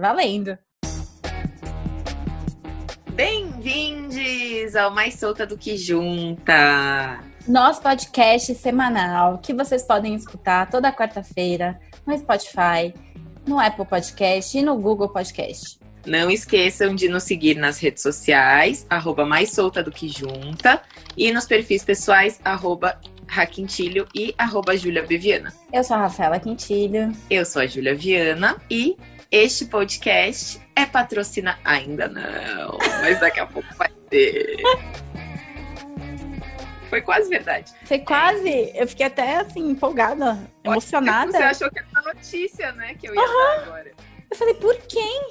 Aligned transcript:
Valendo! 0.00 0.56
Bem-vindos 3.12 4.74
ao 4.74 4.94
Mais 4.94 5.16
Solta 5.16 5.46
do 5.46 5.58
que 5.58 5.76
Junta! 5.76 7.20
Nosso 7.46 7.82
podcast 7.82 8.54
semanal 8.54 9.36
que 9.36 9.52
vocês 9.52 9.82
podem 9.82 10.14
escutar 10.14 10.70
toda 10.70 10.90
quarta-feira 10.90 11.78
no 12.06 12.16
Spotify, 12.16 12.94
no 13.46 13.60
Apple 13.60 13.84
Podcast 13.84 14.56
e 14.56 14.62
no 14.62 14.78
Google 14.78 15.10
Podcast. 15.10 15.78
Não 16.06 16.30
esqueçam 16.30 16.94
de 16.94 17.06
nos 17.06 17.24
seguir 17.24 17.56
nas 17.56 17.78
redes 17.78 18.02
sociais, 18.02 18.86
arroba 18.88 19.26
mais 19.26 19.50
solta 19.50 19.82
do 19.82 19.92
que 19.92 20.08
junta, 20.08 20.80
e 21.14 21.30
nos 21.30 21.44
perfis 21.44 21.84
pessoais, 21.84 22.40
arroba 22.42 22.98
Raquintilho 23.28 24.08
e 24.14 24.34
arroba 24.38 24.74
Júlia 24.78 25.06
Beviana. 25.06 25.52
Eu 25.70 25.84
sou 25.84 25.94
a 25.94 26.00
Rafaela 26.00 26.40
Quintilho. 26.40 27.12
Eu 27.28 27.44
sou 27.44 27.60
a 27.60 27.66
Júlia 27.66 27.94
Viana 27.94 28.56
e 28.70 28.96
este 29.30 29.66
podcast 29.66 30.60
é 30.74 30.84
patrocina 30.84 31.58
ainda 31.64 32.08
não, 32.08 32.76
mas 33.00 33.20
daqui 33.20 33.38
a 33.38 33.46
pouco 33.46 33.68
vai 33.76 33.88
ter. 34.08 34.56
Foi 36.88 37.00
quase 37.00 37.28
verdade. 37.28 37.72
Foi 37.84 38.00
quase. 38.00 38.72
Eu 38.74 38.88
fiquei 38.88 39.06
até 39.06 39.36
assim, 39.36 39.70
empolgada, 39.70 40.36
emocionada. 40.64 41.30
Você 41.30 41.38
achou 41.44 41.70
que 41.70 41.78
era 41.78 41.88
uma 41.88 42.02
notícia, 42.12 42.72
né? 42.72 42.94
Que 42.94 43.08
eu 43.08 43.14
ia 43.14 43.20
uhum. 43.20 43.26
dar 43.26 43.62
agora. 43.62 43.92
Eu 44.28 44.36
falei, 44.36 44.54
por 44.54 44.76
quem? 44.88 45.30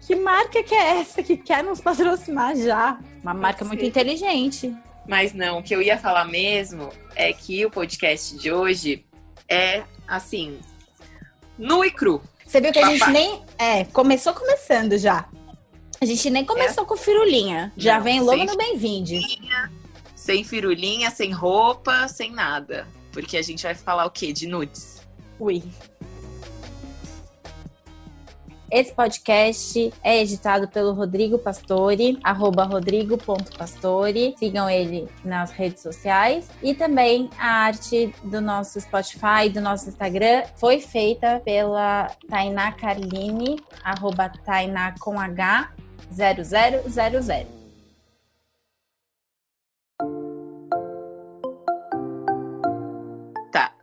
Que 0.00 0.14
marca 0.14 0.62
que 0.62 0.74
é 0.74 1.00
essa 1.00 1.20
que 1.20 1.36
quer 1.36 1.64
nos 1.64 1.80
patrocinar 1.80 2.56
já? 2.56 2.96
Uma 3.20 3.34
marca 3.34 3.64
muito 3.64 3.84
inteligente. 3.84 4.72
Mas 5.08 5.32
não, 5.32 5.58
o 5.58 5.62
que 5.62 5.74
eu 5.74 5.82
ia 5.82 5.98
falar 5.98 6.26
mesmo 6.26 6.90
é 7.16 7.32
que 7.32 7.66
o 7.66 7.70
podcast 7.70 8.38
de 8.38 8.52
hoje 8.52 9.04
é 9.48 9.82
assim, 10.06 10.60
nu 11.58 11.84
e 11.84 11.90
cru. 11.90 12.22
Você 12.48 12.62
viu 12.62 12.72
que 12.72 12.78
a 12.78 12.88
gente 12.88 13.10
nem. 13.10 13.42
É, 13.58 13.84
começou 13.84 14.32
começando 14.32 14.96
já. 14.96 15.28
A 16.00 16.06
gente 16.06 16.30
nem 16.30 16.46
começou 16.46 16.84
é. 16.84 16.86
com 16.86 16.96
firulinha. 16.96 17.70
Já 17.76 17.96
não, 17.96 18.04
vem 18.04 18.20
logo 18.20 18.42
no 18.42 18.56
bem-vindo. 18.56 19.10
Sem 20.16 20.42
firulinha, 20.42 21.10
sem 21.10 21.30
roupa, 21.30 22.08
sem 22.08 22.32
nada. 22.32 22.88
Porque 23.12 23.36
a 23.36 23.42
gente 23.42 23.64
vai 23.64 23.74
falar 23.74 24.06
o 24.06 24.10
quê? 24.10 24.32
De 24.32 24.46
nudes. 24.46 25.02
Ui. 25.38 25.62
Esse 28.70 28.92
podcast 28.92 29.92
é 30.04 30.20
editado 30.20 30.68
pelo 30.68 30.92
Rodrigo 30.92 31.38
Pastore, 31.38 32.18
arroba 32.22 32.64
rodrigo.pastore. 32.64 34.34
Sigam 34.38 34.68
ele 34.68 35.08
nas 35.24 35.50
redes 35.52 35.82
sociais. 35.82 36.50
E 36.62 36.74
também 36.74 37.30
a 37.38 37.46
arte 37.46 38.14
do 38.24 38.42
nosso 38.42 38.78
Spotify, 38.78 39.48
do 39.52 39.62
nosso 39.62 39.88
Instagram, 39.88 40.42
foi 40.56 40.80
feita 40.80 41.40
pela 41.42 42.10
Tainá 42.28 42.72
Carline, 42.72 43.58
arroba 43.82 44.30
Tainá 44.44 44.94
com 45.00 45.18
H 45.18 45.72
0000. 46.12 47.67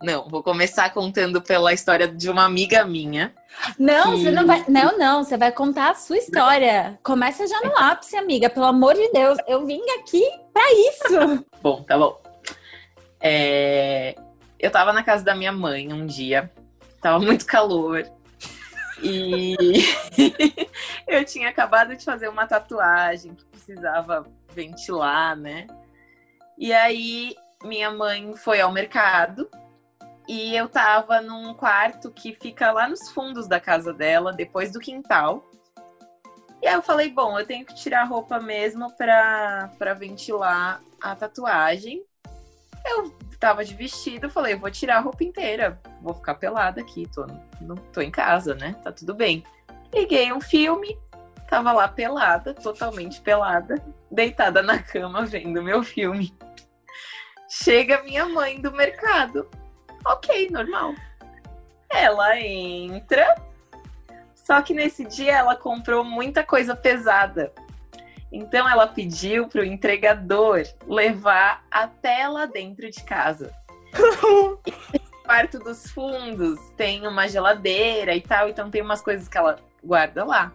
Não, 0.01 0.27
vou 0.29 0.43
começar 0.43 0.93
contando 0.93 1.41
pela 1.41 1.73
história 1.73 2.07
de 2.07 2.29
uma 2.29 2.45
amiga 2.45 2.85
minha. 2.85 3.33
Não, 3.79 4.11
que... 4.11 4.23
você 4.23 4.31
não 4.31 4.45
vai. 4.45 4.63
Não, 4.67 4.97
não, 4.97 5.23
você 5.23 5.37
vai 5.37 5.51
contar 5.51 5.91
a 5.91 5.95
sua 5.95 6.17
história. 6.17 6.99
Começa 7.03 7.47
já 7.47 7.59
no 7.61 7.75
ápice, 7.77 8.15
amiga. 8.15 8.49
Pelo 8.49 8.65
amor 8.65 8.93
de 8.93 9.11
Deus, 9.11 9.37
eu 9.47 9.65
vim 9.65 9.81
aqui 9.99 10.23
para 10.53 10.71
isso. 10.73 11.45
bom, 11.61 11.83
tá 11.83 11.97
bom. 11.97 12.21
É... 13.19 14.15
Eu 14.59 14.71
tava 14.71 14.93
na 14.93 15.03
casa 15.03 15.23
da 15.23 15.35
minha 15.35 15.51
mãe 15.51 15.91
um 15.91 16.05
dia, 16.05 16.51
tava 17.01 17.19
muito 17.19 17.45
calor. 17.45 18.09
E 19.01 19.55
eu 21.07 21.25
tinha 21.25 21.49
acabado 21.49 21.95
de 21.95 22.03
fazer 22.05 22.27
uma 22.29 22.47
tatuagem 22.47 23.33
que 23.33 23.45
precisava 23.45 24.25
ventilar, 24.53 25.35
né? 25.35 25.67
E 26.57 26.71
aí 26.71 27.35
minha 27.63 27.91
mãe 27.91 28.35
foi 28.35 28.61
ao 28.61 28.71
mercado 28.71 29.49
e 30.27 30.55
eu 30.55 30.67
tava 30.67 31.21
num 31.21 31.53
quarto 31.53 32.11
que 32.11 32.33
fica 32.33 32.71
lá 32.71 32.87
nos 32.87 33.09
fundos 33.11 33.47
da 33.47 33.59
casa 33.59 33.93
dela, 33.93 34.33
depois 34.33 34.71
do 34.71 34.79
quintal. 34.79 35.43
E 36.61 36.67
aí 36.67 36.73
eu 36.73 36.81
falei, 36.81 37.11
bom, 37.11 37.37
eu 37.37 37.45
tenho 37.45 37.65
que 37.65 37.75
tirar 37.75 38.01
a 38.01 38.05
roupa 38.05 38.39
mesmo 38.39 38.91
pra, 38.97 39.71
pra 39.77 39.93
ventilar 39.93 40.81
a 40.99 41.15
tatuagem. 41.15 42.03
Eu 42.83 43.11
tava 43.39 43.63
de 43.63 43.75
vestido, 43.75 44.29
falei, 44.29 44.55
vou 44.55 44.71
tirar 44.71 44.97
a 44.97 45.01
roupa 45.01 45.23
inteira, 45.23 45.79
vou 46.01 46.13
ficar 46.13 46.35
pelada 46.35 46.81
aqui, 46.81 47.07
tô, 47.13 47.25
não, 47.61 47.75
tô 47.75 48.01
em 48.01 48.09
casa, 48.09 48.55
né? 48.55 48.75
Tá 48.83 48.91
tudo 48.91 49.13
bem. 49.13 49.43
Liguei 49.93 50.33
um 50.33 50.41
filme, 50.41 50.97
tava 51.47 51.71
lá 51.71 51.87
pelada, 51.87 52.53
totalmente 52.53 53.21
pelada, 53.21 53.83
deitada 54.09 54.63
na 54.63 54.81
cama 54.81 55.25
vendo 55.25 55.61
meu 55.61 55.83
filme. 55.83 56.33
Chega 57.63 58.03
minha 58.03 58.25
mãe 58.25 58.59
do 58.59 58.71
mercado 58.71 59.49
ok, 60.05 60.49
normal. 60.51 60.93
Ela 61.89 62.39
entra, 62.39 63.35
só 64.35 64.61
que 64.61 64.73
nesse 64.73 65.03
dia 65.03 65.37
ela 65.37 65.55
comprou 65.55 66.03
muita 66.03 66.43
coisa 66.43 66.75
pesada. 66.75 67.51
Então 68.31 68.69
ela 68.69 68.87
pediu 68.87 69.47
para 69.47 69.61
o 69.61 69.65
entregador 69.65 70.63
levar 70.87 71.63
até 71.71 72.27
lá 72.27 72.45
dentro 72.45 72.89
de 72.89 73.03
casa. 73.03 73.53
no 74.21 74.59
quarto 75.23 75.57
dos 75.59 75.89
fundos 75.89 76.59
tem 76.75 77.07
uma 77.07 77.27
geladeira 77.27 78.15
e 78.15 78.21
tal, 78.21 78.49
então 78.49 78.69
tem 78.69 78.81
umas 78.81 79.01
coisas 79.01 79.27
que 79.27 79.37
ela 79.37 79.57
guarda 79.83 80.23
lá. 80.23 80.51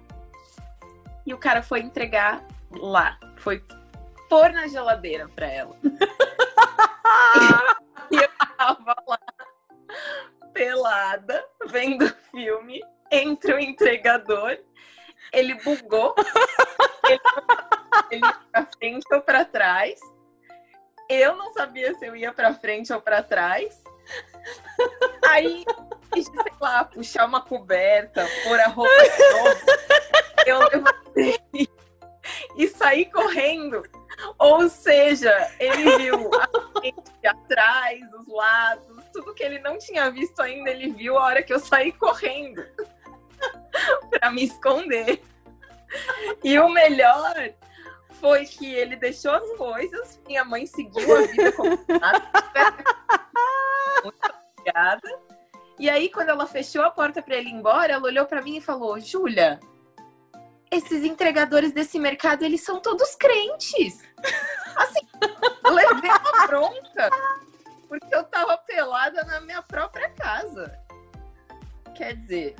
E 1.26 1.34
o 1.34 1.38
cara 1.38 1.62
foi 1.62 1.80
entregar 1.80 2.44
lá, 2.70 3.18
foi 3.38 3.64
pôr 4.28 4.52
na 4.52 4.68
geladeira 4.68 5.28
para 5.28 5.46
ela. 5.46 5.76
e 8.10 8.16
eu 8.16 8.28
tava 8.56 8.94
lá 9.06 9.18
pelada, 10.52 11.44
vendo 11.68 12.08
filme, 12.30 12.80
entra 13.10 13.56
o 13.56 13.60
entregador, 13.60 14.58
ele 15.32 15.54
bugou, 15.62 16.14
ele, 17.08 17.20
ele 18.10 18.24
ia 18.24 18.36
pra 18.52 18.66
frente 18.78 19.06
ou 19.12 19.20
pra 19.22 19.44
trás. 19.44 20.00
Eu 21.08 21.36
não 21.36 21.52
sabia 21.52 21.94
se 21.94 22.06
eu 22.06 22.14
ia 22.14 22.32
pra 22.32 22.54
frente 22.54 22.92
ou 22.92 23.00
pra 23.00 23.22
trás. 23.22 23.82
Aí, 25.28 25.64
sei 26.14 26.52
lá, 26.60 26.84
puxar 26.84 27.26
uma 27.26 27.40
coberta, 27.40 28.26
pôr 28.44 28.60
a 28.60 28.68
roupa 28.68 29.02
de 29.02 29.30
novo. 29.32 29.60
Eu 30.46 30.58
levantei 30.68 31.68
e 32.56 32.68
saí 32.68 33.06
correndo. 33.06 33.82
Ou 34.38 34.68
seja, 34.68 35.50
ele 35.58 35.96
viu 35.98 36.30
a 36.34 36.46
atrás, 37.24 38.00
os 38.12 38.26
lados, 38.28 39.04
tudo 39.12 39.34
que 39.34 39.42
ele 39.42 39.58
não 39.60 39.78
tinha 39.78 40.10
visto 40.10 40.40
ainda, 40.40 40.70
ele 40.70 40.90
viu 40.90 41.18
a 41.18 41.24
hora 41.24 41.42
que 41.42 41.52
eu 41.52 41.58
saí 41.58 41.92
correndo 41.92 42.64
para 44.10 44.30
me 44.30 44.44
esconder. 44.44 45.22
E 46.42 46.58
o 46.58 46.68
melhor 46.68 47.52
foi 48.20 48.44
que 48.44 48.72
ele 48.72 48.96
deixou 48.96 49.32
as 49.32 49.50
coisas, 49.56 50.20
minha 50.26 50.44
mãe 50.44 50.66
seguiu 50.66 51.16
a 51.16 51.20
vida 51.22 51.52
como 51.52 51.78
nada. 52.00 52.30
Muito 54.04 54.18
obrigada. 54.58 55.20
E 55.78 55.88
aí, 55.88 56.10
quando 56.10 56.28
ela 56.28 56.46
fechou 56.46 56.82
a 56.82 56.90
porta 56.90 57.22
para 57.22 57.36
ele 57.36 57.48
ir 57.48 57.54
embora, 57.54 57.94
ela 57.94 58.04
olhou 58.04 58.26
para 58.26 58.42
mim 58.42 58.58
e 58.58 58.60
falou: 58.60 59.00
Júlia, 59.00 59.58
esses 60.70 61.02
entregadores 61.04 61.72
desse 61.72 61.98
mercado, 61.98 62.44
eles 62.44 62.62
são 62.62 62.80
todos 62.80 63.14
crentes. 63.16 64.02
Assim, 64.76 65.00
levei 65.64 66.10
bronca 66.46 67.10
porque 67.90 68.14
eu 68.14 68.22
tava 68.22 68.56
pelada 68.56 69.24
na 69.24 69.40
minha 69.40 69.60
própria 69.62 70.08
casa. 70.10 70.78
Quer 71.96 72.14
dizer. 72.14 72.54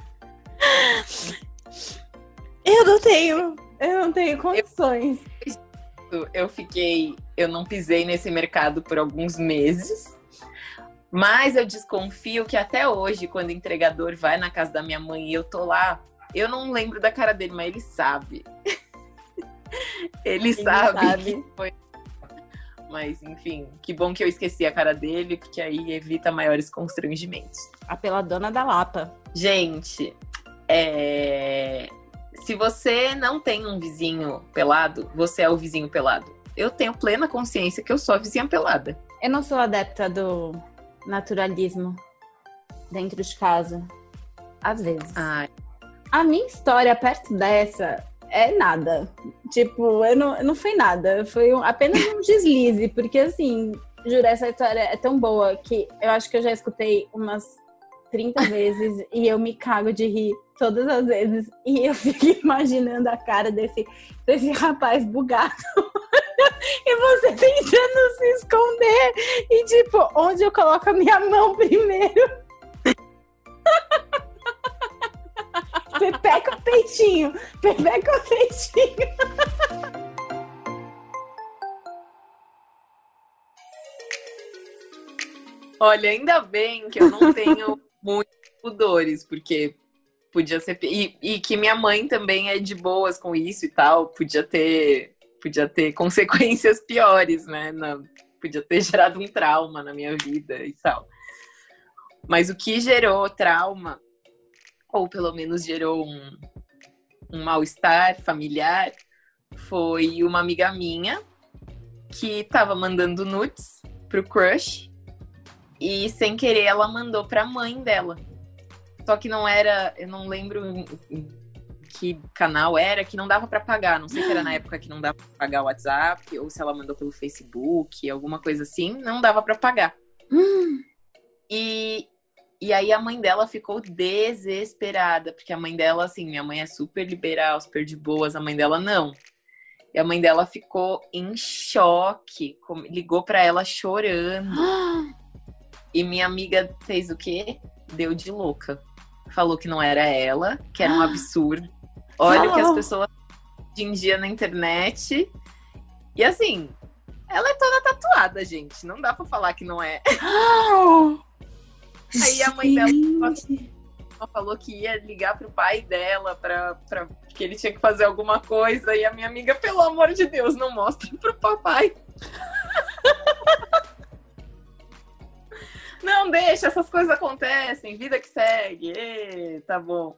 Eu 2.64 2.84
não 2.84 3.00
tenho. 3.00 3.56
Eu 3.78 4.00
não 4.00 4.12
tenho 4.12 4.36
condições. 4.38 5.20
Eu, 6.10 6.28
eu 6.34 6.48
fiquei. 6.48 7.14
Eu 7.36 7.46
não 7.46 7.64
pisei 7.64 8.04
nesse 8.04 8.28
mercado 8.28 8.82
por 8.82 8.98
alguns 8.98 9.38
meses. 9.38 10.18
Mas 11.12 11.54
eu 11.54 11.64
desconfio 11.64 12.44
que 12.44 12.56
até 12.56 12.88
hoje, 12.88 13.28
quando 13.28 13.50
o 13.50 13.52
entregador 13.52 14.16
vai 14.16 14.36
na 14.36 14.50
casa 14.50 14.72
da 14.72 14.82
minha 14.82 14.98
mãe 14.98 15.30
e 15.30 15.34
eu 15.34 15.44
tô 15.44 15.64
lá, 15.64 16.00
eu 16.34 16.48
não 16.48 16.72
lembro 16.72 17.00
da 17.00 17.12
cara 17.12 17.32
dele, 17.32 17.52
mas 17.52 17.68
ele 17.68 17.80
sabe. 17.80 18.44
ele, 20.24 20.48
ele 20.48 20.54
sabe, 20.54 21.00
sabe, 21.00 21.42
que 21.42 21.52
foi 21.56 21.72
mas, 22.90 23.22
enfim, 23.22 23.68
que 23.80 23.94
bom 23.94 24.12
que 24.12 24.22
eu 24.22 24.28
esqueci 24.28 24.66
a 24.66 24.72
cara 24.72 24.92
dele, 24.92 25.36
porque 25.36 25.60
aí 25.60 25.92
evita 25.92 26.32
maiores 26.32 26.68
constrangimentos. 26.68 27.58
A 27.86 27.96
peladona 27.96 28.50
da 28.50 28.64
Lapa. 28.64 29.14
Gente, 29.34 30.14
é... 30.68 31.88
se 32.44 32.54
você 32.54 33.14
não 33.14 33.40
tem 33.40 33.66
um 33.66 33.78
vizinho 33.78 34.40
pelado, 34.52 35.10
você 35.14 35.42
é 35.42 35.50
o 35.50 35.56
vizinho 35.56 35.88
pelado. 35.88 36.30
Eu 36.56 36.70
tenho 36.70 36.92
plena 36.92 37.28
consciência 37.28 37.82
que 37.82 37.92
eu 37.92 37.98
sou 37.98 38.14
a 38.14 38.18
vizinha 38.18 38.46
pelada. 38.46 38.98
Eu 39.22 39.30
não 39.30 39.42
sou 39.42 39.58
adepta 39.58 40.10
do 40.10 40.52
naturalismo 41.06 41.94
dentro 42.90 43.22
de 43.22 43.36
casa. 43.36 43.86
Às 44.62 44.82
vezes. 44.82 45.16
Ai, 45.16 45.48
a 46.12 46.24
minha 46.24 46.46
história 46.46 46.94
perto 46.96 47.32
dessa 47.34 48.04
é 48.30 48.56
nada. 48.56 49.12
Tipo, 49.50 50.04
eu 50.04 50.16
não, 50.16 50.42
não 50.42 50.54
foi 50.54 50.74
nada. 50.74 51.24
Foi 51.24 51.52
um, 51.52 51.62
apenas 51.62 52.00
um 52.06 52.20
deslize, 52.20 52.88
porque 52.88 53.18
assim, 53.18 53.72
juro, 54.06 54.26
essa 54.26 54.48
história 54.48 54.80
é 54.80 54.96
tão 54.96 55.18
boa 55.18 55.56
que 55.56 55.88
eu 56.00 56.10
acho 56.10 56.30
que 56.30 56.36
eu 56.36 56.42
já 56.42 56.52
escutei 56.52 57.08
umas 57.12 57.44
30 58.10 58.42
vezes 58.48 59.06
e 59.12 59.28
eu 59.28 59.38
me 59.38 59.54
cago 59.54 59.92
de 59.92 60.06
rir 60.06 60.32
todas 60.58 60.86
as 60.88 61.06
vezes. 61.06 61.50
E 61.66 61.86
eu 61.86 61.94
fico 61.94 62.26
imaginando 62.42 63.08
a 63.08 63.16
cara 63.16 63.50
desse, 63.50 63.84
desse 64.26 64.50
rapaz 64.52 65.04
bugado. 65.04 65.52
e 66.86 66.96
você 66.96 67.32
tentando 67.32 68.16
se 68.16 68.24
esconder. 68.34 69.12
E 69.50 69.64
tipo, 69.64 70.08
onde 70.14 70.42
eu 70.42 70.52
coloco 70.52 70.88
a 70.88 70.92
minha 70.92 71.20
mão 71.20 71.54
primeiro? 71.54 72.40
Pepeca 76.00 76.56
o 76.56 76.62
peitinho. 76.62 77.34
Pepeca 77.60 78.16
o 78.16 78.20
peitinho. 78.26 79.10
Olha, 85.78 86.08
ainda 86.08 86.40
bem 86.40 86.88
que 86.88 87.02
eu 87.02 87.10
não 87.10 87.34
tenho 87.34 87.78
muitos 88.02 88.34
pudores, 88.62 89.24
porque 89.24 89.76
podia 90.32 90.58
ser. 90.58 90.78
E, 90.82 91.18
e, 91.20 91.38
que 91.38 91.54
minha 91.54 91.74
mãe 91.74 92.08
também 92.08 92.48
é 92.48 92.58
de 92.58 92.74
boas 92.74 93.18
com 93.18 93.36
isso 93.36 93.66
e 93.66 93.68
tal. 93.68 94.06
Podia 94.08 94.42
ter, 94.42 95.14
podia 95.42 95.68
ter 95.68 95.92
consequências 95.92 96.80
piores, 96.80 97.46
né? 97.46 97.72
Na, 97.72 98.00
podia 98.40 98.62
ter 98.62 98.80
gerado 98.80 99.20
um 99.20 99.26
trauma 99.26 99.82
na 99.82 99.92
minha 99.92 100.16
vida 100.16 100.64
e 100.64 100.72
tal. 100.72 101.06
Mas 102.26 102.48
o 102.48 102.56
que 102.56 102.80
gerou 102.80 103.28
trauma 103.28 104.00
ou 104.92 105.08
pelo 105.08 105.32
menos 105.32 105.64
gerou 105.64 106.06
um, 106.06 106.36
um 107.32 107.44
mal-estar 107.44 108.20
familiar, 108.20 108.92
foi 109.56 110.22
uma 110.22 110.40
amiga 110.40 110.72
minha 110.72 111.20
que 112.08 112.44
tava 112.44 112.74
mandando 112.74 113.24
nudes 113.24 113.82
pro 114.08 114.22
crush 114.22 114.90
e 115.80 116.08
sem 116.10 116.36
querer 116.36 116.64
ela 116.64 116.88
mandou 116.88 117.26
pra 117.26 117.46
mãe 117.46 117.82
dela. 117.82 118.16
Só 119.06 119.16
que 119.16 119.28
não 119.28 119.48
era, 119.48 119.94
eu 119.96 120.06
não 120.06 120.28
lembro 120.28 120.62
que 121.98 122.20
canal 122.34 122.78
era, 122.78 123.04
que 123.04 123.16
não 123.16 123.26
dava 123.26 123.46
para 123.46 123.60
pagar. 123.60 123.98
Não 123.98 124.08
sei 124.08 124.22
se 124.22 124.30
era 124.30 124.42
na 124.42 124.54
época 124.54 124.78
que 124.78 124.88
não 124.88 125.00
dava 125.00 125.16
pra 125.16 125.26
pagar 125.38 125.62
o 125.62 125.66
WhatsApp 125.66 126.38
ou 126.38 126.50
se 126.50 126.60
ela 126.60 126.74
mandou 126.74 126.94
pelo 126.94 127.10
Facebook, 127.10 128.08
alguma 128.08 128.40
coisa 128.40 128.62
assim, 128.62 128.94
não 129.00 129.20
dava 129.20 129.42
para 129.42 129.54
pagar. 129.54 129.94
Hum. 130.30 130.80
E 131.50 132.08
e 132.60 132.74
aí 132.74 132.92
a 132.92 133.00
mãe 133.00 133.18
dela 133.18 133.46
ficou 133.46 133.80
desesperada, 133.80 135.32
porque 135.32 135.50
a 135.50 135.56
mãe 135.56 135.74
dela, 135.74 136.04
assim, 136.04 136.26
minha 136.26 136.42
mãe 136.42 136.60
é 136.60 136.66
super 136.66 137.08
liberal, 137.08 137.58
super 137.58 137.86
de 137.86 137.96
boas, 137.96 138.36
a 138.36 138.40
mãe 138.40 138.54
dela 138.54 138.78
não. 138.78 139.14
E 139.94 139.98
a 139.98 140.04
mãe 140.04 140.20
dela 140.20 140.44
ficou 140.44 141.00
em 141.10 141.34
choque, 141.34 142.58
ligou 142.90 143.22
para 143.22 143.42
ela 143.42 143.64
chorando. 143.64 144.54
e 145.94 146.04
minha 146.04 146.26
amiga 146.26 146.76
fez 146.84 147.08
o 147.08 147.16
quê? 147.16 147.58
Deu 147.94 148.14
de 148.14 148.30
louca. 148.30 148.78
Falou 149.30 149.56
que 149.56 149.66
não 149.66 149.80
era 149.80 150.04
ela, 150.04 150.58
que 150.74 150.82
era 150.82 150.92
um 150.92 151.00
absurdo. 151.02 151.66
Olha 152.18 152.50
o 152.50 152.54
que 152.54 152.60
as 152.60 152.74
pessoas 152.74 153.08
hoje 153.72 153.84
em 153.84 153.92
dia 153.92 154.18
na 154.18 154.26
internet. 154.26 155.32
E 156.14 156.22
assim, 156.22 156.68
ela 157.26 157.48
é 157.48 157.54
toda 157.54 157.82
tatuada, 157.82 158.44
gente. 158.44 158.84
Não 158.84 159.00
dá 159.00 159.14
para 159.14 159.24
falar 159.24 159.54
que 159.54 159.64
não 159.64 159.82
é. 159.82 160.02
Aí 162.22 162.42
a 162.42 162.54
mãe 162.54 162.74
dela 162.74 162.90
falou 164.32 164.56
que 164.56 164.82
ia 164.82 164.98
ligar 164.98 165.38
pro 165.38 165.50
pai 165.50 165.82
dela 165.82 166.34
pra, 166.34 166.74
pra, 166.88 167.08
que 167.34 167.44
ele 167.44 167.56
tinha 167.56 167.72
que 167.72 167.78
fazer 167.78 168.04
alguma 168.04 168.40
coisa. 168.40 168.94
E 168.94 169.04
a 169.04 169.12
minha 169.12 169.26
amiga, 169.26 169.54
pelo 169.54 169.80
amor 169.80 170.12
de 170.12 170.26
Deus, 170.26 170.56
não 170.56 170.70
mostre 170.70 171.16
pro 171.18 171.34
papai. 171.34 171.94
não, 176.02 176.30
deixa, 176.30 176.66
essas 176.66 176.90
coisas 176.90 177.10
acontecem, 177.10 177.96
vida 177.96 178.18
que 178.18 178.28
segue. 178.28 178.92
E, 178.96 179.60
tá 179.62 179.78
bom. 179.78 180.14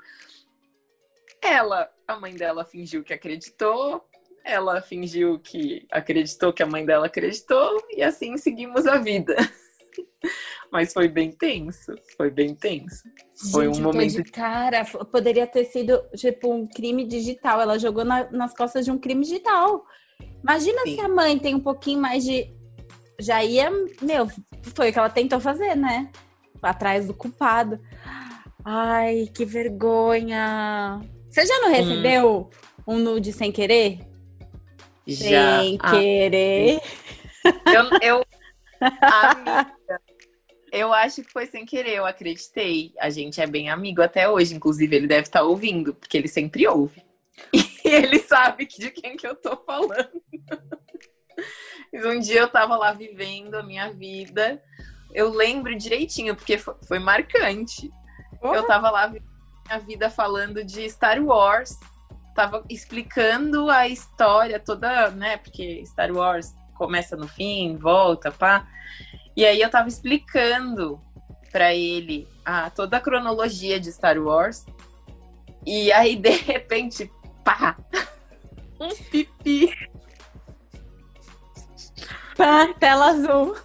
Ela, 1.40 1.90
a 2.06 2.18
mãe 2.18 2.34
dela 2.34 2.64
fingiu 2.64 3.02
que 3.02 3.12
acreditou, 3.12 4.08
ela 4.44 4.80
fingiu 4.80 5.38
que 5.38 5.86
acreditou 5.90 6.52
que 6.52 6.62
a 6.62 6.66
mãe 6.66 6.84
dela 6.84 7.06
acreditou, 7.06 7.82
e 7.90 8.02
assim 8.02 8.36
seguimos 8.36 8.86
a 8.86 8.98
vida. 8.98 9.36
Mas 10.70 10.92
foi 10.92 11.08
bem 11.08 11.30
tenso, 11.32 11.94
foi 12.16 12.30
bem 12.30 12.54
tenso. 12.54 13.02
Gente, 13.04 13.52
foi 13.52 13.68
um 13.68 13.80
momento. 13.80 14.22
De 14.22 14.30
cara, 14.30 14.84
poderia 14.84 15.46
ter 15.46 15.64
sido 15.64 16.02
tipo 16.16 16.52
um 16.52 16.66
crime 16.66 17.06
digital. 17.06 17.60
Ela 17.60 17.78
jogou 17.78 18.04
na, 18.04 18.30
nas 18.30 18.54
costas 18.54 18.84
de 18.84 18.90
um 18.90 18.98
crime 18.98 19.22
digital. 19.22 19.84
Imagina 20.42 20.82
Sim. 20.84 20.94
se 20.94 21.00
a 21.00 21.08
mãe 21.08 21.38
tem 21.38 21.54
um 21.54 21.60
pouquinho 21.60 22.00
mais 22.00 22.24
de. 22.24 22.52
Já 23.20 23.44
ia. 23.44 23.70
Meu, 24.00 24.28
foi 24.74 24.90
o 24.90 24.92
que 24.92 24.98
ela 24.98 25.10
tentou 25.10 25.40
fazer, 25.40 25.76
né? 25.76 26.10
Atrás 26.62 27.06
do 27.06 27.14
culpado. 27.14 27.80
Ai, 28.64 29.28
que 29.34 29.44
vergonha. 29.44 31.00
Você 31.28 31.46
já 31.46 31.58
não 31.60 31.68
hum. 31.68 31.72
recebeu 31.72 32.50
hum. 32.86 32.94
um 32.94 32.98
nude 32.98 33.32
sem 33.32 33.50
querer? 33.50 34.00
Já. 35.06 35.60
Sem 35.60 35.78
ah, 35.80 35.90
querer. 35.90 36.80
Eu, 37.66 37.98
eu, 38.00 38.24
amiga, 38.82 39.75
eu 40.73 40.90
acho 40.90 41.23
que 41.23 41.31
foi 41.31 41.46
sem 41.46 41.67
querer, 41.67 41.96
eu 41.96 42.06
acreditei. 42.06 42.94
A 42.99 43.11
gente 43.11 43.40
é 43.40 43.46
bem 43.46 43.69
amigo 43.69 44.00
até 44.00 44.26
hoje, 44.29 44.55
inclusive 44.55 44.96
ele 44.96 45.06
deve 45.06 45.23
estar 45.23 45.43
ouvindo, 45.43 45.93
porque 45.93 46.17
ele 46.17 46.29
sempre 46.29 46.67
ouve. 46.67 47.05
E 47.84 47.88
ele 47.88 48.20
sabe 48.20 48.64
de 48.64 48.93
quem 48.93 49.17
que 49.17 49.26
eu 49.26 49.34
tô 49.34 49.56
falando. 49.56 50.23
Mas 51.93 52.06
um 52.06 52.20
dia 52.20 52.43
eu 52.43 52.49
tava 52.49 52.76
lá 52.76 52.93
vivendo 52.93 53.56
a 53.56 53.62
minha 53.62 53.93
vida. 53.93 54.62
Eu 55.12 55.31
lembro 55.31 55.76
direitinho, 55.76 56.37
porque 56.37 56.58
foi, 56.58 57.00
marcante. 57.00 57.90
Eu 58.40 58.64
tava 58.69 58.88
lá 58.88 59.08
vivendo 59.08 59.26
a 59.26 59.69
minha 59.69 59.78
vida 59.81 60.08
falando 60.08 60.62
de 60.62 60.88
Star 60.88 61.20
Wars. 61.20 61.76
Tava 62.37 62.64
explicando 62.70 63.69
a 63.69 63.88
história 63.88 64.61
toda, 64.61 65.11
né? 65.11 65.38
Porque 65.38 65.85
Star 65.85 66.12
Wars 66.12 66.55
começa 66.82 67.17
no 67.17 67.29
fim, 67.29 67.76
volta, 67.76 68.32
pá. 68.32 68.67
E 69.37 69.46
aí 69.46 69.61
eu 69.61 69.70
tava 69.70 69.87
explicando 69.87 71.00
para 71.52 71.73
ele 71.73 72.26
a, 72.44 72.70
toda 72.70 72.96
a 72.96 73.00
cronologia 73.00 73.79
de 73.79 73.93
Star 73.93 74.19
Wars. 74.19 74.67
E 75.64 75.93
aí, 75.93 76.17
de 76.17 76.31
repente, 76.43 77.08
pá! 77.44 77.76
Um 78.80 78.88
pipi. 78.97 79.73
Pá, 82.37 82.75
tela 82.80 83.11
azul. 83.11 83.56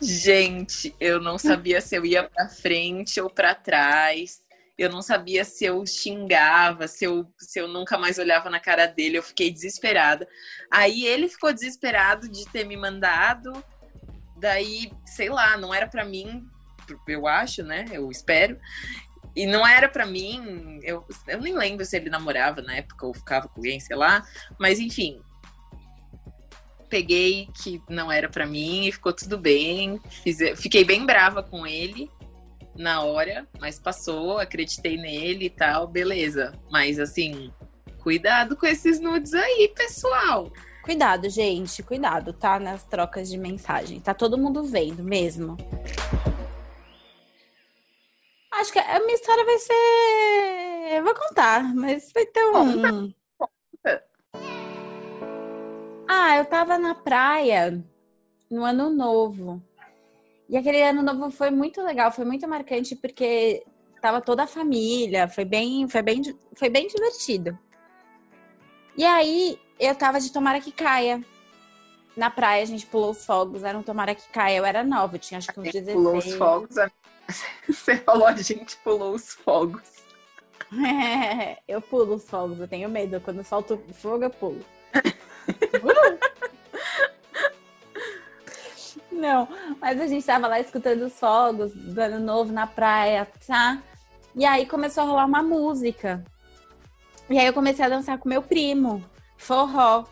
Gente, 0.00 0.96
eu 0.98 1.20
não 1.20 1.36
sabia 1.36 1.82
se 1.82 1.94
eu 1.94 2.06
ia 2.06 2.24
para 2.24 2.48
frente 2.48 3.20
ou 3.20 3.28
para 3.28 3.54
trás. 3.54 4.42
Eu 4.76 4.90
não 4.90 5.02
sabia 5.02 5.44
se 5.44 5.64
eu 5.64 5.86
xingava, 5.86 6.88
se 6.88 7.04
eu, 7.04 7.32
se 7.38 7.60
eu 7.60 7.68
nunca 7.68 7.96
mais 7.96 8.18
olhava 8.18 8.50
na 8.50 8.58
cara 8.58 8.86
dele. 8.86 9.18
Eu 9.18 9.22
fiquei 9.22 9.50
desesperada. 9.50 10.26
Aí 10.70 11.06
ele 11.06 11.28
ficou 11.28 11.52
desesperado 11.52 12.28
de 12.28 12.44
ter 12.50 12.64
me 12.64 12.76
mandado. 12.76 13.52
Daí, 14.36 14.92
sei 15.06 15.28
lá, 15.28 15.56
não 15.56 15.72
era 15.72 15.86
para 15.86 16.04
mim, 16.04 16.44
eu 17.06 17.26
acho, 17.26 17.62
né? 17.62 17.84
Eu 17.92 18.10
espero. 18.10 18.58
E 19.36 19.46
não 19.46 19.66
era 19.66 19.88
para 19.88 20.06
mim, 20.06 20.78
eu, 20.82 21.04
eu 21.26 21.40
nem 21.40 21.56
lembro 21.56 21.84
se 21.84 21.96
ele 21.96 22.10
namorava 22.10 22.62
na 22.62 22.76
época 22.76 23.06
ou 23.06 23.14
ficava 23.14 23.48
com 23.48 23.60
alguém, 23.60 23.78
sei 23.78 23.96
lá. 23.96 24.24
Mas 24.58 24.78
enfim, 24.78 25.20
peguei 26.88 27.48
que 27.62 27.82
não 27.88 28.10
era 28.10 28.28
para 28.28 28.46
mim 28.46 28.86
e 28.86 28.92
ficou 28.92 29.12
tudo 29.12 29.38
bem. 29.38 30.00
Fiz, 30.22 30.38
fiquei 30.60 30.84
bem 30.84 31.06
brava 31.06 31.42
com 31.42 31.64
ele 31.64 32.10
na 32.76 33.02
hora, 33.02 33.46
mas 33.60 33.78
passou, 33.78 34.38
acreditei 34.38 34.96
nele 34.96 35.46
e 35.46 35.50
tal, 35.50 35.86
beleza. 35.86 36.52
Mas 36.70 36.98
assim, 36.98 37.52
cuidado 38.02 38.56
com 38.56 38.66
esses 38.66 39.00
nudes 39.00 39.34
aí, 39.34 39.72
pessoal. 39.74 40.50
Cuidado, 40.82 41.30
gente, 41.30 41.82
cuidado, 41.82 42.32
tá? 42.32 42.58
Nas 42.58 42.84
trocas 42.84 43.30
de 43.30 43.38
mensagem. 43.38 44.00
Tá 44.00 44.12
todo 44.12 44.36
mundo 44.36 44.62
vendo 44.64 45.02
mesmo. 45.02 45.56
Acho 48.52 48.72
que 48.72 48.78
a 48.78 49.00
minha 49.00 49.14
história 49.14 49.44
vai 49.44 49.58
ser. 49.58 50.96
Eu 50.96 51.02
vou 51.02 51.14
contar, 51.14 51.74
mas 51.74 52.12
vai 52.12 52.26
ter 52.26 52.44
um. 52.44 53.12
Ah, 56.06 56.36
eu 56.36 56.44
tava 56.44 56.78
na 56.78 56.94
praia 56.94 57.82
no 58.50 58.62
ano 58.62 58.90
novo. 58.90 59.62
E 60.48 60.56
aquele 60.56 60.82
ano 60.82 61.02
novo 61.02 61.30
foi 61.30 61.50
muito 61.50 61.82
legal, 61.82 62.12
foi 62.12 62.24
muito 62.24 62.46
marcante 62.46 62.94
porque 62.94 63.64
tava 64.00 64.20
toda 64.20 64.42
a 64.42 64.46
família, 64.46 65.28
foi 65.28 65.44
bem, 65.44 65.88
foi 65.88 66.02
bem, 66.02 66.22
foi 66.54 66.68
bem 66.68 66.86
divertido. 66.86 67.58
E 68.96 69.04
aí 69.04 69.58
eu 69.78 69.94
tava 69.94 70.20
de 70.20 70.32
tomara 70.32 70.60
que 70.60 70.70
caia. 70.70 71.24
Na 72.16 72.30
praia 72.30 72.62
a 72.62 72.66
gente 72.66 72.86
pulou 72.86 73.10
os 73.10 73.24
fogos, 73.24 73.64
era 73.64 73.76
um 73.76 73.82
tomara 73.82 74.14
que 74.14 74.28
caia. 74.28 74.58
Eu 74.58 74.64
era 74.64 74.84
nova, 74.84 75.16
eu 75.16 75.20
tinha 75.20 75.38
acho 75.38 75.52
que 75.52 75.58
uns 75.58 75.72
16. 75.72 75.96
Pulou 75.96 76.16
os 76.18 76.34
fogos. 76.34 76.76
Você 77.66 77.96
falou 77.96 78.26
a 78.26 78.36
gente 78.36 78.76
pulou 78.78 79.14
os 79.14 79.32
fogos. 79.32 79.94
eu 81.68 81.80
pulo 81.80 82.14
os 82.14 82.28
fogos, 82.28 82.58
eu 82.60 82.68
tenho 82.68 82.88
medo. 82.88 83.20
Quando 83.20 83.44
solto 83.44 83.80
fogo, 83.94 84.24
eu 84.24 84.30
pulo. 84.30 84.64
Não, 89.14 89.48
mas 89.80 90.00
a 90.00 90.06
gente 90.08 90.26
tava 90.26 90.48
lá 90.48 90.58
escutando 90.58 91.02
os 91.02 91.18
fogos 91.18 91.72
do 91.72 91.98
ano 92.00 92.18
novo 92.18 92.52
na 92.52 92.66
praia, 92.66 93.28
tá? 93.46 93.80
E 94.34 94.44
aí 94.44 94.66
começou 94.66 95.04
a 95.04 95.06
rolar 95.06 95.24
uma 95.24 95.42
música. 95.42 96.24
E 97.30 97.38
aí 97.38 97.46
eu 97.46 97.52
comecei 97.52 97.84
a 97.84 97.88
dançar 97.88 98.18
com 98.18 98.28
meu 98.28 98.42
primo, 98.42 99.02
forró. 99.36 100.04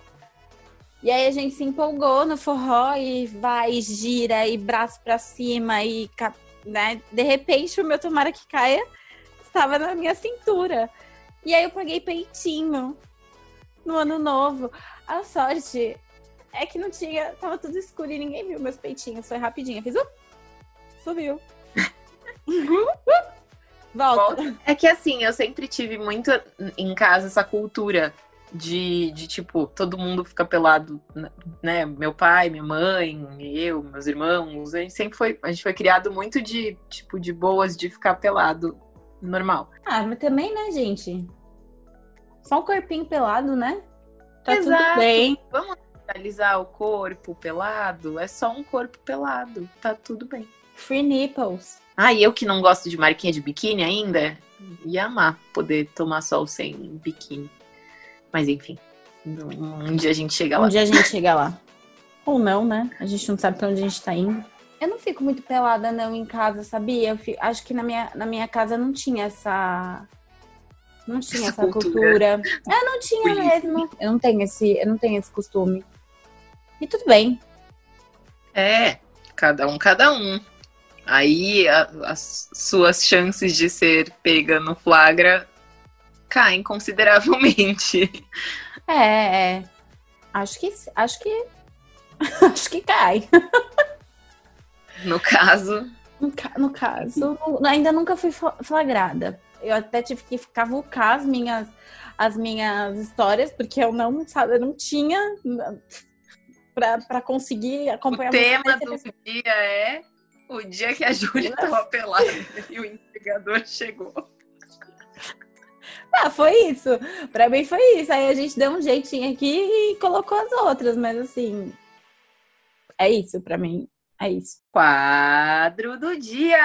E 1.03 1.11
aí 1.11 1.27
a 1.27 1.31
gente 1.33 1.53
se 1.57 1.65
empolgou 1.65 2.25
no 2.25 2.37
forró 2.37 2.95
e 2.95 3.27
vai, 3.27 3.81
gira, 3.81 4.47
e 4.47 4.57
braço 4.57 5.01
pra 5.03 5.19
cima, 5.19 5.83
e 5.83 6.09
né? 6.65 7.03
de 7.11 7.23
repente 7.23 7.81
o 7.81 7.85
meu 7.85 7.99
tomara 7.99 8.31
que 8.31 8.47
caia 8.47 8.87
estava 9.45 9.81
na 9.81 9.97
minha 9.97 10.15
cintura. 10.15 10.89
E 11.45 11.53
aí 11.53 11.65
eu 11.65 11.71
paguei 11.71 12.01
peitinho 12.01 12.97
no 13.85 13.97
ano 13.97 14.17
novo. 14.17 14.71
A 15.09 15.25
sorte 15.25 15.99
é 16.53 16.67
que 16.67 16.79
não 16.79 16.91
tinha, 16.91 17.33
tava 17.41 17.59
tudo 17.59 17.79
escuro 17.79 18.11
e 18.11 18.19
ninguém 18.19 18.47
viu 18.47 18.61
meus 18.61 18.77
peitinhos. 18.77 19.27
Foi 19.27 19.39
rapidinho. 19.39 19.83
fiz, 19.83 19.95
uh, 19.95 20.07
subiu. 21.03 21.41
Volta. 23.95 24.57
É 24.65 24.75
que 24.75 24.87
assim, 24.87 25.23
eu 25.23 25.33
sempre 25.33 25.69
tive 25.69 25.99
muito 25.99 26.31
em 26.79 26.95
casa 26.95 27.27
essa 27.27 27.45
cultura 27.45 28.15
de, 28.53 29.11
de 29.13 29.27
tipo, 29.27 29.67
todo 29.67 29.99
mundo 29.99 30.25
fica 30.25 30.45
pelado, 30.45 31.01
né? 31.63 31.87
Meu 31.87 32.13
pai, 32.13 32.51
minha 32.51 32.63
mãe, 32.63 33.27
eu, 33.39 33.83
meus 33.83 34.07
irmãos. 34.07 34.75
A 34.75 34.81
gente 34.81 34.93
sempre 34.93 35.17
foi, 35.17 35.39
a 35.43 35.51
gente 35.51 35.63
foi 35.63 35.73
criado 35.73 36.13
muito 36.13 36.41
de, 36.41 36.77
tipo, 36.89 37.19
de 37.19 37.33
boas 37.33 37.77
de 37.77 37.89
ficar 37.89 38.17
pelado 38.17 38.79
normal. 39.21 39.71
Ah, 39.85 40.03
mas 40.03 40.19
também, 40.19 40.55
né, 40.55 40.71
gente? 40.73 41.27
Só 42.43 42.61
um 42.61 42.65
corpinho 42.65 43.07
pelado, 43.07 43.57
né? 43.57 43.83
Tá 44.45 44.55
Exato. 44.55 44.85
tudo 44.85 44.99
bem. 44.99 45.39
Vamos 45.51 45.77
realizar 46.15 46.59
o 46.59 46.65
corpo 46.65 47.35
pelado? 47.35 48.19
É 48.19 48.27
só 48.27 48.51
um 48.51 48.63
corpo 48.63 48.99
pelado. 48.99 49.69
Tá 49.81 49.95
tudo 49.95 50.27
bem. 50.27 50.49
Free 50.75 51.03
nipples. 51.03 51.81
Ah, 51.97 52.13
e 52.13 52.23
eu 52.23 52.33
que 52.33 52.47
não 52.47 52.61
gosto 52.61 52.89
de 52.89 52.97
marquinha 52.97 53.33
de 53.33 53.41
biquíni 53.41 53.83
ainda, 53.83 54.39
ia 54.85 55.05
amar 55.07 55.39
poder 55.53 55.89
tomar 55.95 56.23
sol 56.23 56.47
sem 56.47 56.75
biquíni. 56.75 57.51
Mas 58.33 58.49
enfim, 58.49 58.79
um 59.27 59.95
dia 59.97 60.11
a 60.11 60.15
gente 60.15 60.33
chega 60.33 60.59
lá. 60.59 60.67
Um 60.67 60.71
dia 60.71 60.83
a 60.83 60.87
gente 60.87 61.07
chega 61.09 61.35
lá. 61.35 61.59
Ou 62.25 62.39
não, 62.39 62.65
né? 62.65 62.91
A 62.99 63.07
gente 63.07 63.29
não 63.29 63.37
sabe 63.37 63.59
pra 63.59 63.69
onde 63.69 63.81
a 63.81 63.89
gente 63.89 64.03
tá 64.03 64.15
indo. 64.15 64.45
Eu 64.81 64.89
não 64.89 64.99
fico 64.99 65.23
muito 65.23 65.43
pelada, 65.43 65.93
não, 65.93 66.15
em 66.15 66.25
casa, 66.25 66.65
sabia? 66.65 67.11
Eu 67.11 67.19
fico... 67.19 67.39
acho 67.41 67.65
que 67.65 67.75
na 67.75 67.83
minha, 67.83 68.11
na 68.15 68.27
minha 68.27 68.49
casa 68.49 68.77
não 68.77 68.93
tinha 68.93 69.27
essa. 69.27 70.09
Não 71.07 71.21
tinha 71.21 71.49
essa, 71.49 71.63
essa 71.63 71.73
cultura. 71.73 72.39
cultura. 72.39 72.43
É, 72.69 72.85
não 72.85 72.99
tinha 72.99 73.35
mesmo. 73.35 73.91
Eu 74.01 74.13
não 74.13 74.19
tenho 74.19 74.41
esse, 74.43 74.77
eu 74.79 74.87
não 74.87 74.99
tenho 74.99 75.19
esse 75.19 75.31
costume. 75.31 75.85
E 76.83 76.87
tudo 76.89 77.05
bem. 77.07 77.39
É, 78.53 78.99
cada 79.37 79.69
um, 79.69 79.79
cada 79.79 80.13
um. 80.13 80.41
Aí 81.07 81.69
a, 81.69 81.83
as 82.07 82.49
suas 82.53 83.05
chances 83.05 83.57
de 83.57 83.71
ser 83.71 84.11
pega 84.21 84.59
no 84.59 84.75
flagra 84.75 85.49
caem 86.29 86.61
consideravelmente. 86.61 88.11
É, 88.89 89.55
é. 89.59 89.65
Acho 90.35 90.59
que 90.59 90.75
acho 90.97 91.21
que 91.21 91.47
acho 92.53 92.69
que 92.69 92.81
cai. 92.81 93.29
No 95.05 95.21
caso. 95.21 95.89
No, 96.21 96.33
no 96.59 96.71
caso, 96.71 97.39
ainda 97.65 97.93
nunca 97.93 98.17
fui 98.17 98.33
flagrada. 98.63 99.41
Eu 99.63 99.77
até 99.77 100.03
tive 100.03 100.25
que 100.25 100.39
cavucar 100.39 101.21
as 101.21 101.25
minhas 101.25 101.69
as 102.19 102.37
minhas 102.37 102.99
histórias 102.99 103.53
porque 103.53 103.83
eu 103.83 103.93
não 103.93 104.27
sabe, 104.27 104.57
eu 104.57 104.61
não 104.61 104.73
tinha 104.73 105.37
para 106.75 107.21
conseguir 107.21 107.91
acompanhar 107.91 108.31
O 108.31 108.33
tema 108.33 108.77
do 108.77 108.97
dia 109.25 109.53
é 109.53 110.03
o 110.49 110.63
dia 110.63 110.95
que 110.95 111.05
a 111.05 111.13
Júlia 111.13 111.51
estava 111.51 111.85
pelada 111.87 112.27
e 112.69 112.79
o 112.79 112.85
entregador 112.85 113.67
chegou. 113.67 114.13
Ah, 116.15 116.29
foi 116.29 116.53
isso. 116.67 116.91
Para 117.33 117.49
mim 117.49 117.65
foi 117.65 117.81
isso. 118.01 118.13
Aí 118.13 118.29
a 118.29 118.35
gente 118.35 118.59
deu 118.59 118.71
um 118.71 118.83
jeitinho 118.83 119.33
aqui 119.33 119.61
e 119.61 119.97
colocou 119.97 120.39
as 120.39 120.53
outras, 120.53 120.97
mas 120.97 121.19
assim, 121.19 121.73
é 122.99 123.11
isso 123.11 123.41
para 123.41 123.57
mim. 123.57 123.89
É 124.21 124.31
isso. 124.31 124.59
Quadro 124.71 125.99
do 125.99 126.17
dia. 126.19 126.59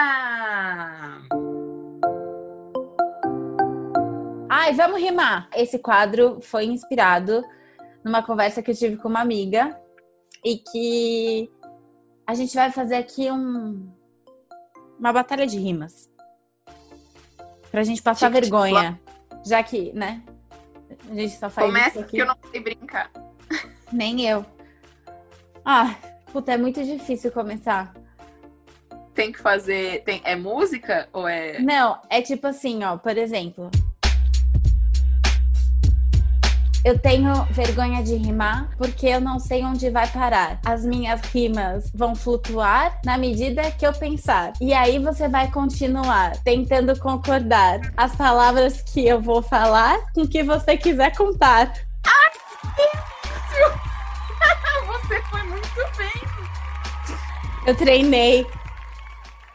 Ai, 4.49 4.73
vamos 4.73 5.01
rimar. 5.01 5.49
Esse 5.55 5.79
quadro 5.79 6.39
foi 6.41 6.65
inspirado 6.65 7.41
numa 8.03 8.21
conversa 8.21 8.61
que 8.61 8.71
eu 8.71 8.75
tive 8.75 8.97
com 8.97 9.07
uma 9.07 9.21
amiga 9.21 9.79
e 10.44 10.58
que 10.58 11.51
a 12.25 12.34
gente 12.34 12.56
vai 12.56 12.72
fazer 12.72 12.96
aqui 12.96 13.32
um, 13.32 13.89
uma 15.00 15.13
batalha 15.13 15.48
de 15.48 15.58
rimas. 15.58 16.10
Pra 17.72 17.84
gente 17.84 18.01
passar 18.01 18.27
tipo, 18.27 18.41
vergonha. 18.41 19.00
Tipo, 19.29 19.41
já 19.50 19.63
que, 19.63 19.91
né? 19.94 20.24
A 21.10 21.13
gente 21.13 21.38
só 21.38 21.50
faz 21.50 21.67
Começa 21.67 22.00
porque 22.00 22.22
eu 22.22 22.25
não 22.25 22.38
sei 22.51 22.60
brincar. 22.62 23.12
Nem 23.91 24.27
eu. 24.27 24.46
Ah, 25.63 25.96
puta, 26.32 26.53
é 26.53 26.58
muito 26.58 26.84
difícil 26.84 27.32
começar. 27.32 27.94
Tem 29.13 29.32
que 29.32 29.39
fazer. 29.39 30.03
Tem, 30.03 30.22
é 30.24 30.36
música 30.36 31.10
ou 31.12 31.27
é. 31.27 31.60
Não, 31.60 32.01
é 32.10 32.22
tipo 32.22 32.48
assim, 32.48 32.84
ó, 32.84 32.98
por 32.98 33.17
exemplo. 33.17 33.70
Eu 36.88 36.98
tenho 36.98 37.44
vergonha 37.51 38.01
de 38.01 38.15
rimar 38.15 38.70
porque 38.77 39.08
eu 39.08 39.20
não 39.20 39.39
sei 39.39 39.62
onde 39.65 39.89
vai 39.89 40.08
parar. 40.08 40.58
As 40.65 40.86
minhas 40.86 41.20
rimas 41.20 41.91
vão 41.94 42.15
flutuar 42.15 42.98
na 43.03 43.17
medida 43.17 43.70
que 43.72 43.86
eu 43.86 43.91
pensar. 43.91 44.53
E 44.62 44.74
aí 44.74 44.98
você 44.98 45.27
vai 45.27 45.51
continuar 45.51 46.38
tentando 46.46 46.98
concordar 46.98 47.82
as 47.98 48.15
palavras 48.15 48.82
que 48.84 49.06
eu 49.06 49.20
vou 49.20 49.41
falar 49.41 50.00
com 50.13 50.22
o 50.22 50.27
que 50.29 50.41
você 50.44 50.77
quiser 50.77 51.13
contar. 51.13 51.74
Ai, 52.06 52.32
você 54.88 55.22
foi 55.24 55.44
muito 55.44 55.98
bem. 55.98 56.22
Eu 57.65 57.75
treinei. 57.75 58.48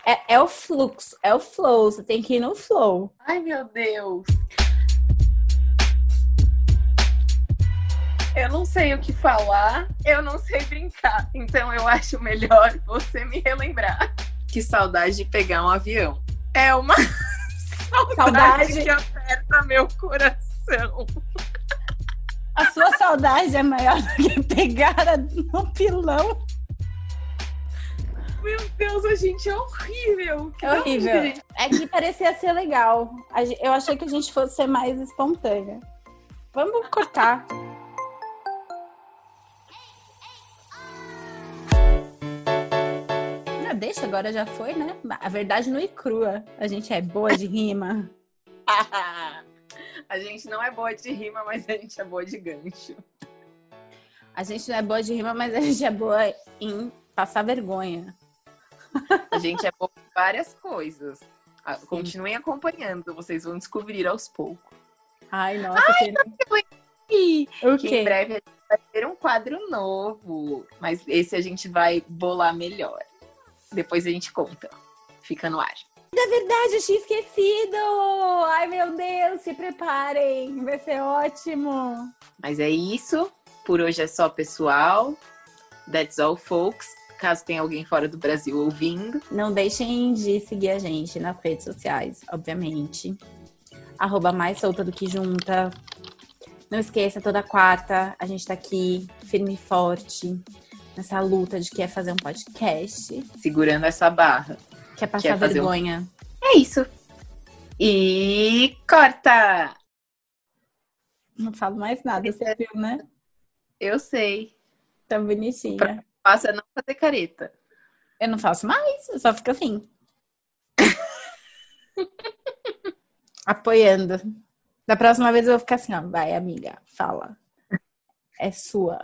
É, 0.04 0.34
é, 0.34 0.38
o 0.38 0.46
fluxo, 0.46 1.16
é 1.22 1.34
o 1.34 1.40
flow. 1.40 1.90
Você 1.90 2.02
tem 2.02 2.20
que 2.20 2.34
ir 2.34 2.40
no 2.40 2.54
flow. 2.54 3.10
Ai, 3.26 3.40
meu 3.40 3.64
Deus. 3.64 4.26
Eu 8.34 8.48
não 8.48 8.64
sei 8.64 8.94
o 8.94 8.98
que 8.98 9.12
falar, 9.12 9.86
eu 10.06 10.22
não 10.22 10.38
sei 10.38 10.64
brincar. 10.64 11.28
Então 11.34 11.72
eu 11.72 11.86
acho 11.86 12.18
melhor 12.18 12.78
você 12.86 13.24
me 13.26 13.40
relembrar. 13.44 14.14
Que 14.48 14.62
saudade 14.62 15.16
de 15.16 15.24
pegar 15.26 15.64
um 15.64 15.68
avião. 15.68 16.22
É 16.54 16.74
uma 16.74 16.94
saudade, 18.16 18.72
saudade. 18.72 18.82
que 18.82 18.88
aperta 18.88 19.62
meu 19.64 19.86
coração. 20.00 21.06
A 22.54 22.70
sua 22.70 22.90
saudade 22.96 23.54
é 23.54 23.62
maior 23.62 24.00
do 24.00 24.08
que 24.16 24.42
pegar 24.42 25.18
no 25.52 25.70
pilão. 25.72 26.46
Meu 28.42 28.58
Deus, 28.76 29.04
a 29.04 29.14
gente 29.14 29.48
é 29.48 29.56
horrível. 29.56 30.52
Que 30.58 30.66
é 30.66 30.80
horrível. 30.80 31.42
É 31.54 31.68
que 31.68 31.86
parecia 31.86 32.34
ser 32.34 32.52
legal. 32.52 33.10
Eu 33.60 33.72
achei 33.72 33.96
que 33.96 34.04
a 34.04 34.08
gente 34.08 34.32
fosse 34.32 34.56
ser 34.56 34.66
mais 34.66 35.00
espontânea. 35.00 35.80
Vamos 36.52 36.88
cortar. 36.88 37.46
Deixa, 43.72 44.04
agora 44.04 44.32
já 44.32 44.46
foi, 44.46 44.74
né? 44.74 44.96
A 45.20 45.28
verdade 45.28 45.70
não 45.70 45.78
é 45.78 45.88
crua. 45.88 46.44
A 46.58 46.66
gente 46.66 46.92
é 46.92 47.00
boa 47.00 47.36
de 47.36 47.46
rima. 47.46 48.10
a 50.08 50.18
gente 50.18 50.48
não 50.48 50.62
é 50.62 50.70
boa 50.70 50.94
de 50.94 51.12
rima, 51.12 51.44
mas 51.44 51.68
a 51.68 51.72
gente 51.72 52.00
é 52.00 52.04
boa 52.04 52.24
de 52.24 52.38
gancho. 52.38 52.96
A 54.34 54.42
gente 54.42 54.68
não 54.68 54.76
é 54.76 54.82
boa 54.82 55.02
de 55.02 55.14
rima, 55.14 55.34
mas 55.34 55.54
a 55.54 55.60
gente 55.60 55.84
é 55.84 55.90
boa 55.90 56.34
em 56.60 56.90
passar 57.14 57.42
vergonha. 57.42 58.16
A 59.30 59.38
gente 59.38 59.66
é 59.66 59.72
boa 59.78 59.90
em 59.96 60.14
várias 60.14 60.54
coisas. 60.54 61.20
Ah, 61.64 61.76
continuem 61.76 62.34
acompanhando, 62.34 63.14
vocês 63.14 63.44
vão 63.44 63.56
descobrir 63.56 64.06
aos 64.06 64.28
poucos. 64.28 64.76
Ai, 65.30 65.58
nossa. 65.58 65.82
Ai, 65.86 66.12
que... 67.08 67.48
O 67.62 67.76
que 67.76 67.88
em 67.88 68.04
breve 68.04 68.32
a 68.32 68.36
gente 68.36 68.68
vai 68.68 68.78
ter 68.90 69.06
um 69.06 69.14
quadro 69.14 69.70
novo, 69.70 70.66
mas 70.80 71.02
esse 71.06 71.36
a 71.36 71.40
gente 71.40 71.68
vai 71.68 72.02
bolar 72.08 72.54
melhor. 72.54 72.98
Depois 73.72 74.06
a 74.06 74.10
gente 74.10 74.32
conta. 74.32 74.68
Fica 75.22 75.48
no 75.48 75.60
ar. 75.60 75.74
Da 76.14 76.26
verdade, 76.26 76.74
eu 76.74 76.82
tinha 76.82 76.98
esquecido! 76.98 77.76
Ai, 78.46 78.66
meu 78.66 78.94
Deus, 78.94 79.40
se 79.40 79.54
preparem, 79.54 80.62
vai 80.62 80.78
ser 80.78 81.00
ótimo! 81.00 82.12
Mas 82.42 82.58
é 82.58 82.68
isso. 82.68 83.32
Por 83.64 83.80
hoje 83.80 84.02
é 84.02 84.06
só, 84.06 84.28
pessoal. 84.28 85.16
That's 85.90 86.18
all, 86.18 86.36
folks. 86.36 86.86
Caso 87.18 87.44
tenha 87.44 87.62
alguém 87.62 87.84
fora 87.84 88.08
do 88.08 88.18
Brasil 88.18 88.58
ouvindo. 88.58 89.22
Não 89.30 89.52
deixem 89.52 90.12
de 90.12 90.40
seguir 90.40 90.70
a 90.70 90.78
gente 90.78 91.18
nas 91.18 91.38
redes 91.40 91.64
sociais, 91.64 92.20
obviamente. 92.30 93.16
arroba 93.98 94.32
mais 94.32 94.58
solta 94.58 94.84
do 94.84 94.92
que 94.92 95.06
junta. 95.08 95.70
Não 96.68 96.78
esqueça, 96.78 97.20
toda 97.20 97.42
quarta 97.42 98.16
a 98.18 98.26
gente 98.26 98.44
tá 98.44 98.54
aqui, 98.54 99.06
firme 99.24 99.54
e 99.54 99.56
forte, 99.56 100.38
nessa 100.96 101.20
luta 101.20 101.60
de 101.60 101.70
que 101.70 101.82
é 101.82 101.88
fazer 101.88 102.12
um 102.12 102.16
podcast. 102.16 103.22
Segurando 103.38 103.84
essa 103.84 104.08
barra. 104.10 104.56
Quer 104.96 105.06
passar 105.08 105.36
um- 105.36 105.38
vergonha. 105.38 106.06
É 106.42 106.56
isso. 106.56 106.84
E 107.78 108.76
corta! 108.88 109.74
Não 111.36 111.52
falo 111.52 111.76
mais 111.76 112.02
nada, 112.04 112.30
você 112.30 112.54
viu, 112.54 112.68
né? 112.74 112.98
Eu 113.80 113.98
sei. 113.98 114.56
Tá 115.08 115.18
bonitinha. 115.18 116.04
Faça 116.22 116.50
é 116.50 116.52
não 116.52 116.62
fazer 116.74 116.94
careta. 116.94 117.52
Eu 118.20 118.28
não 118.28 118.38
faço 118.38 118.66
mais, 118.66 119.08
eu 119.08 119.18
só 119.18 119.34
fico 119.34 119.50
assim. 119.50 119.88
Apoiando. 123.44 124.20
Da 124.86 124.96
próxima 124.96 125.32
vez 125.32 125.46
eu 125.46 125.52
vou 125.52 125.60
ficar 125.60 125.76
assim, 125.76 125.94
ó. 125.94 126.00
Vai, 126.02 126.34
amiga, 126.34 126.78
fala. 126.84 127.36
É 128.38 128.52
sua. 128.52 129.00